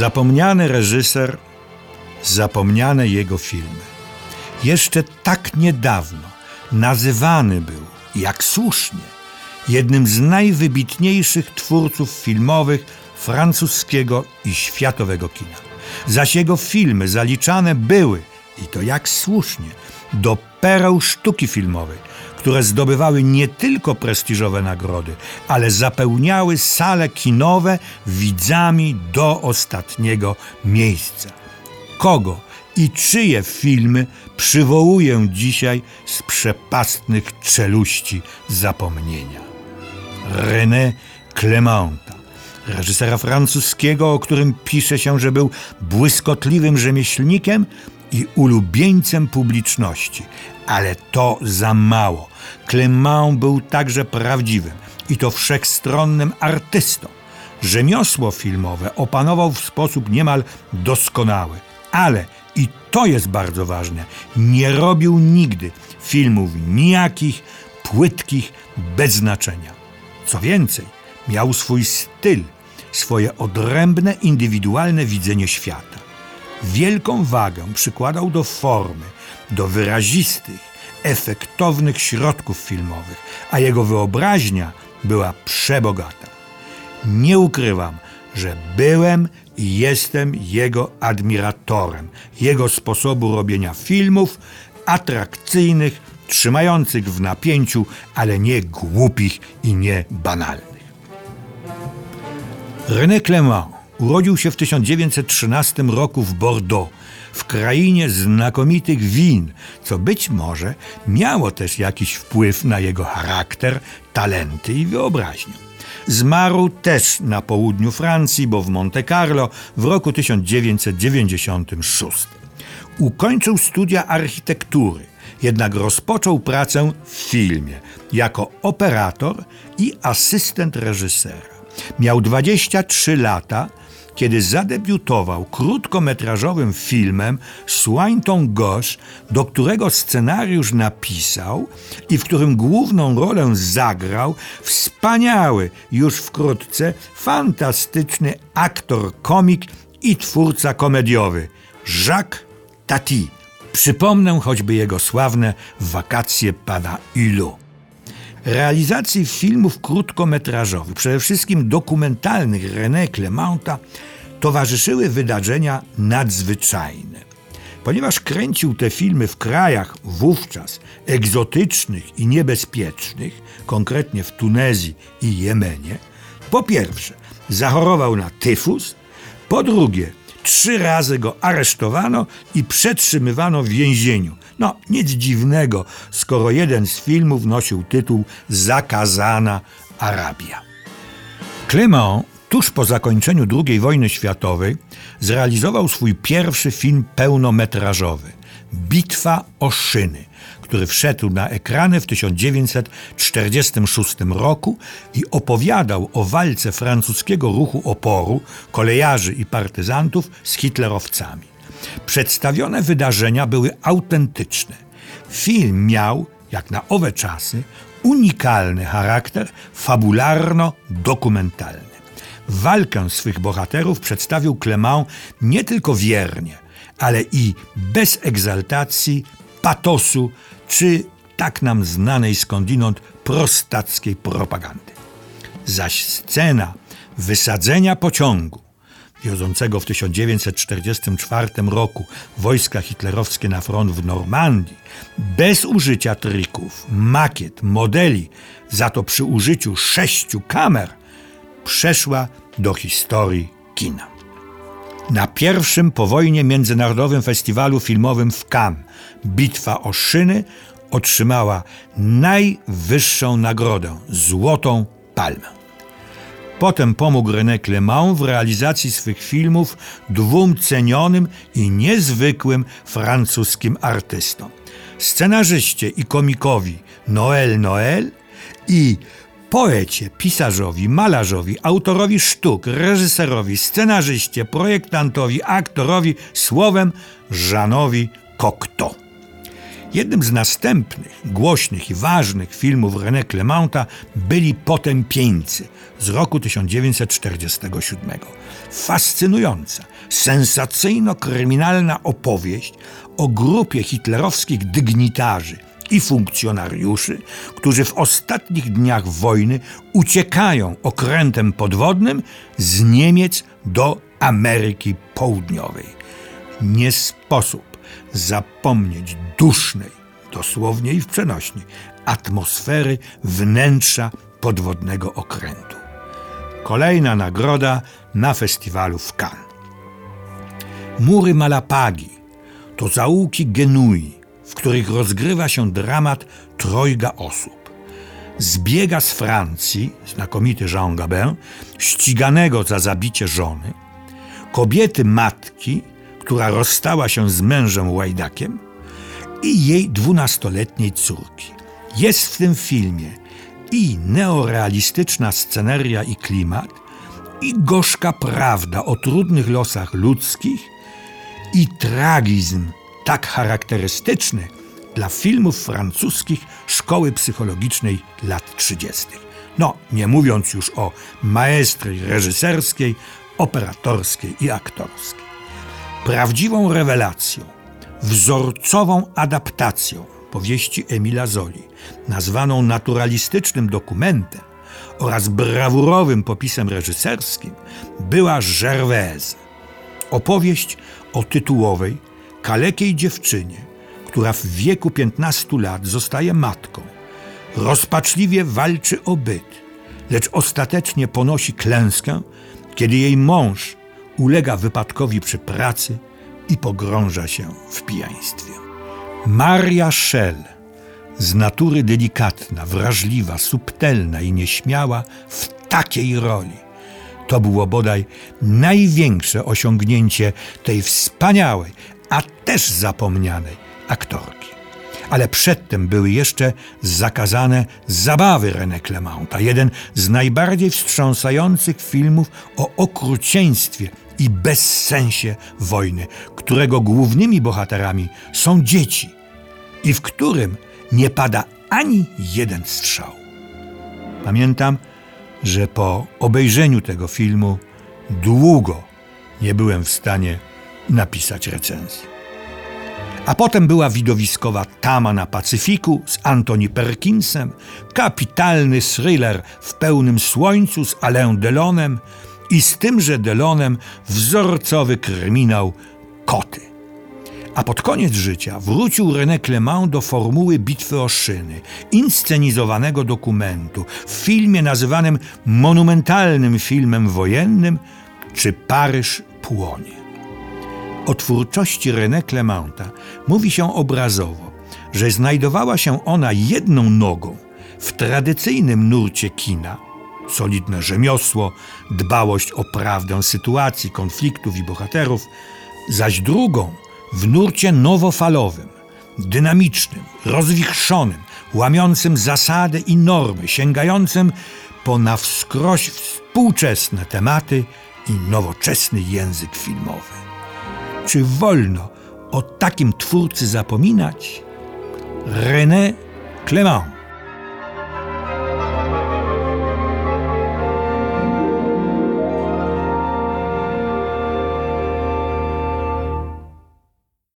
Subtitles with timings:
[0.00, 1.38] Zapomniany reżyser,
[2.22, 3.80] zapomniane jego filmy.
[4.64, 6.28] Jeszcze tak niedawno
[6.72, 7.82] nazywany był,
[8.14, 9.06] jak słusznie,
[9.68, 12.84] jednym z najwybitniejszych twórców filmowych
[13.16, 15.56] francuskiego i światowego kina.
[16.06, 18.22] Zaś jego filmy zaliczane były,
[18.62, 19.70] i to jak słusznie,
[20.12, 21.98] do pereł sztuki filmowej,
[22.40, 25.14] które zdobywały nie tylko prestiżowe nagrody,
[25.48, 31.28] ale zapełniały sale kinowe widzami do ostatniego miejsca.
[31.98, 32.40] Kogo
[32.76, 39.40] i czyje filmy przywołuję dzisiaj z przepastnych czeluści zapomnienia?
[40.32, 40.92] René
[41.34, 42.14] Clementa,
[42.66, 47.66] reżysera francuskiego, o którym pisze się, że był błyskotliwym rzemieślnikiem
[48.12, 50.24] i ulubieńcem publiczności.
[50.66, 52.28] Ale to za mało.
[52.68, 54.72] Clement był także prawdziwym
[55.10, 57.08] i to wszechstronnym artystą.
[57.62, 61.60] Rzemiosło filmowe opanował w sposób niemal doskonały,
[61.92, 62.24] ale
[62.56, 64.04] i to jest bardzo ważne,
[64.36, 65.70] nie robił nigdy
[66.02, 67.42] filmów nijakich,
[67.82, 68.52] płytkich,
[68.96, 69.72] bez znaczenia.
[70.26, 70.84] Co więcej,
[71.28, 72.42] miał swój styl,
[72.92, 75.99] swoje odrębne, indywidualne widzenie świata.
[76.62, 79.04] Wielką wagę przykładał do formy,
[79.50, 80.60] do wyrazistych,
[81.02, 83.16] efektownych środków filmowych,
[83.50, 84.72] a jego wyobraźnia
[85.04, 86.26] była przebogata.
[87.06, 87.96] Nie ukrywam,
[88.34, 92.08] że byłem i jestem jego admiratorem,
[92.40, 94.38] jego sposobu robienia filmów
[94.86, 100.80] atrakcyjnych, trzymających w napięciu, ale nie głupich i nie banalnych.
[102.88, 106.90] René Clément urodził się w 1913 roku w Bordeaux,
[107.32, 109.52] w krainie znakomitych win,
[109.84, 110.74] co być może
[111.08, 113.80] miało też jakiś wpływ na jego charakter,
[114.12, 115.54] talenty i wyobraźnię.
[116.06, 122.28] Zmarł też na południu Francji, bo w Monte Carlo w roku 1996.
[122.98, 125.04] Ukończył studia architektury,
[125.42, 127.80] jednak rozpoczął pracę w filmie
[128.12, 129.44] jako operator
[129.78, 131.50] i asystent reżysera.
[131.98, 133.68] Miał 23 lata,
[134.14, 138.96] kiedy zadebiutował krótkometrażowym filmem Swainton Gauche,
[139.30, 141.68] do którego scenariusz napisał
[142.08, 149.64] i w którym główną rolę zagrał wspaniały już wkrótce fantastyczny aktor komik
[150.02, 151.48] i twórca komediowy
[152.06, 152.40] Jacques
[152.86, 153.28] Tati.
[153.72, 157.69] Przypomnę choćby jego sławne wakacje pana Hulot.
[158.44, 163.78] Realizacji filmów krótkometrażowych, przede wszystkim dokumentalnych René Clementa,
[164.40, 167.20] towarzyszyły wydarzenia nadzwyczajne.
[167.84, 175.98] Ponieważ kręcił te filmy w krajach wówczas egzotycznych i niebezpiecznych, konkretnie w Tunezji i Jemenie,
[176.50, 177.14] po pierwsze
[177.48, 178.94] zachorował na tyfus,
[179.48, 180.12] po drugie
[180.42, 184.36] trzy razy go aresztowano i przetrzymywano w więzieniu.
[184.60, 189.60] No, nic dziwnego, skoro jeden z filmów nosił tytuł Zakazana
[189.98, 190.62] Arabia.
[191.68, 194.76] Clement tuż po zakończeniu II wojny światowej
[195.20, 198.40] zrealizował swój pierwszy film pełnometrażowy
[198.74, 200.24] Bitwa o szyny,
[200.60, 204.78] który wszedł na ekrany w 1946 roku
[205.14, 208.40] i opowiadał o walce francuskiego ruchu oporu,
[208.72, 211.49] kolejarzy i partyzantów z hitlerowcami.
[212.06, 214.76] Przedstawione wydarzenia były autentyczne.
[215.28, 217.62] Film miał, jak na owe czasy,
[218.02, 221.90] unikalny charakter fabularno-dokumentalny.
[222.48, 225.08] Walkę swych bohaterów przedstawił Clement
[225.42, 226.58] nie tylko wiernie,
[226.98, 229.24] ale i bez egzaltacji,
[229.62, 230.30] patosu
[230.68, 231.04] czy
[231.36, 234.92] tak nam znanej skądinąd prostackiej propagandy.
[235.66, 236.74] Zaś scena
[237.18, 238.69] wysadzenia pociągu
[239.24, 242.06] wiodącego w 1944 roku
[242.38, 244.76] wojska hitlerowskie na front w Normandii,
[245.18, 248.28] bez użycia trików, makiet, modeli,
[248.68, 250.88] za to przy użyciu sześciu kamer,
[251.64, 252.28] przeszła
[252.58, 254.06] do historii kina.
[255.10, 258.84] Na pierwszym po wojnie międzynarodowym festiwalu filmowym w Cannes
[259.26, 260.44] Bitwa o szyny
[260.90, 261.62] otrzymała
[261.96, 265.59] najwyższą nagrodę Złotą Palmę.
[266.60, 269.76] Potem pomógł René Clément w realizacji swych filmów
[270.10, 274.50] dwóm cenionym i niezwykłym francuskim artystom.
[274.98, 276.78] Scenarzyście i komikowi
[277.08, 278.10] Noël Noël
[278.68, 278.98] i
[279.50, 286.92] poecie, pisarzowi, malarzowi, autorowi sztuk, reżyserowi, scenarzyście, projektantowi, aktorowi, słowem
[287.30, 288.99] Żanowi Cocteau.
[289.94, 298.10] Jednym z następnych, głośnych i ważnych filmów René Clementa byli Potępieńcy z roku 1947.
[298.70, 302.74] Fascynująca, sensacyjno-kryminalna opowieść
[303.16, 305.56] o grupie hitlerowskich dygnitarzy
[305.90, 307.18] i funkcjonariuszy,
[307.56, 309.60] którzy w ostatnich dniach wojny
[309.92, 312.22] uciekają okrętem podwodnym
[312.56, 315.86] z Niemiec do Ameryki Południowej.
[316.62, 317.69] Nie sposób
[318.12, 319.90] zapomnieć dusznej,
[320.32, 321.62] dosłownie i w przenośni,
[322.04, 324.10] atmosfery wnętrza
[324.40, 325.76] podwodnego okrętu.
[326.64, 327.82] Kolejna nagroda
[328.14, 329.50] na festiwalu w Cannes.
[331.00, 332.08] Mury Malapagi
[332.76, 334.12] to zaułki Genui,
[334.44, 336.24] w których rozgrywa się dramat
[336.56, 337.70] trojga osób.
[338.38, 341.34] Zbiega z Francji znakomity Jean Gabin,
[341.78, 343.72] ściganego za zabicie żony,
[344.52, 345.82] kobiety matki,
[346.20, 348.58] która rozstała się z mężem łajdakiem
[349.42, 351.52] i jej dwunastoletniej córki.
[351.96, 353.10] Jest w tym filmie
[353.72, 356.70] i neorealistyczna sceneria i klimat,
[357.40, 360.60] i gorzka prawda o trudnych losach ludzkich,
[361.54, 362.66] i tragizm
[363.04, 364.48] tak charakterystyczny
[364.94, 369.06] dla filmów francuskich szkoły psychologicznej lat 30.
[369.58, 370.92] No, nie mówiąc już o
[371.22, 372.94] maestrii reżyserskiej,
[373.38, 375.29] operatorskiej i aktorskiej.
[376.04, 377.44] Prawdziwą rewelacją,
[378.02, 381.62] wzorcową adaptacją powieści Emila Zoli,
[382.08, 384.40] nazwaną naturalistycznym dokumentem
[384.98, 387.50] oraz brawurowym popisem reżyserskim,
[388.00, 389.36] była Gervaise.
[390.10, 390.76] Opowieść
[391.12, 391.96] o tytułowej,
[392.42, 393.56] kalekiej dziewczynie,
[394.06, 396.82] która w wieku 15 lat zostaje matką.
[397.56, 399.62] Rozpaczliwie walczy o byt,
[400.10, 402.20] lecz ostatecznie ponosi klęskę,
[402.74, 403.79] kiedy jej mąż
[404.20, 405.98] ulega wypadkowi przy pracy
[406.48, 408.52] i pogrąża się w pijaństwie.
[409.26, 410.44] Maria Schell,
[411.18, 416.56] z natury delikatna, wrażliwa, subtelna i nieśmiała, w takiej roli–
[417.30, 418.04] to było bodaj
[418.42, 420.32] największe osiągnięcie
[420.64, 421.72] tej wspaniałej,
[422.08, 423.56] a też zapomnianej
[423.88, 424.48] aktorki.
[425.10, 426.52] Ale przedtem były jeszcze
[426.82, 433.90] zakazane zabawy René Clementa, jeden z najbardziej wstrząsających filmów o okrucieństwie
[434.20, 436.06] i bezsensie wojny,
[436.36, 439.10] którego głównymi bohaterami są dzieci
[439.84, 440.56] i w którym
[440.92, 443.12] nie pada ani jeden strzał.
[444.24, 444.78] Pamiętam,
[445.42, 447.58] że po obejrzeniu tego filmu
[448.10, 448.82] długo
[449.42, 450.38] nie byłem w stanie
[450.88, 452.10] napisać recenzji.
[453.26, 457.52] A potem była widowiskowa Tama na Pacyfiku z Anthony Perkinsem,
[457.94, 461.98] kapitalny thriller w pełnym słońcu z Alain Delonem
[462.50, 465.72] i z tymże Delonem wzorcowy kryminał
[466.24, 466.60] Koty.
[467.54, 471.60] A pod koniec życia wrócił René Clément do formuły Bitwy o Szyny,
[471.92, 477.78] inscenizowanego dokumentu, w filmie nazywanym monumentalnym filmem wojennym,
[478.34, 480.00] czy Paryż płonie.
[481.06, 482.90] O twórczości René Clementa
[483.28, 484.50] mówi się obrazowo,
[484.92, 487.36] że znajdowała się ona jedną nogą
[487.78, 489.89] w tradycyjnym nurcie kina,
[490.32, 491.52] solidne rzemiosło,
[491.90, 495.26] dbałość o prawdę sytuacji, konfliktów i bohaterów,
[495.88, 496.74] zaś drugą
[497.12, 498.68] w nurcie nowofalowym,
[499.18, 501.18] dynamicznym, rozwichrzonym,
[501.54, 504.32] łamiącym zasady i normy, sięgającym
[504.84, 507.64] po na wskroś współczesne tematy
[508.08, 510.20] i nowoczesny język filmowy.
[511.06, 511.88] Czy wolno
[512.30, 514.42] o takim twórcy zapominać?
[515.26, 515.92] René
[516.46, 516.99] Clément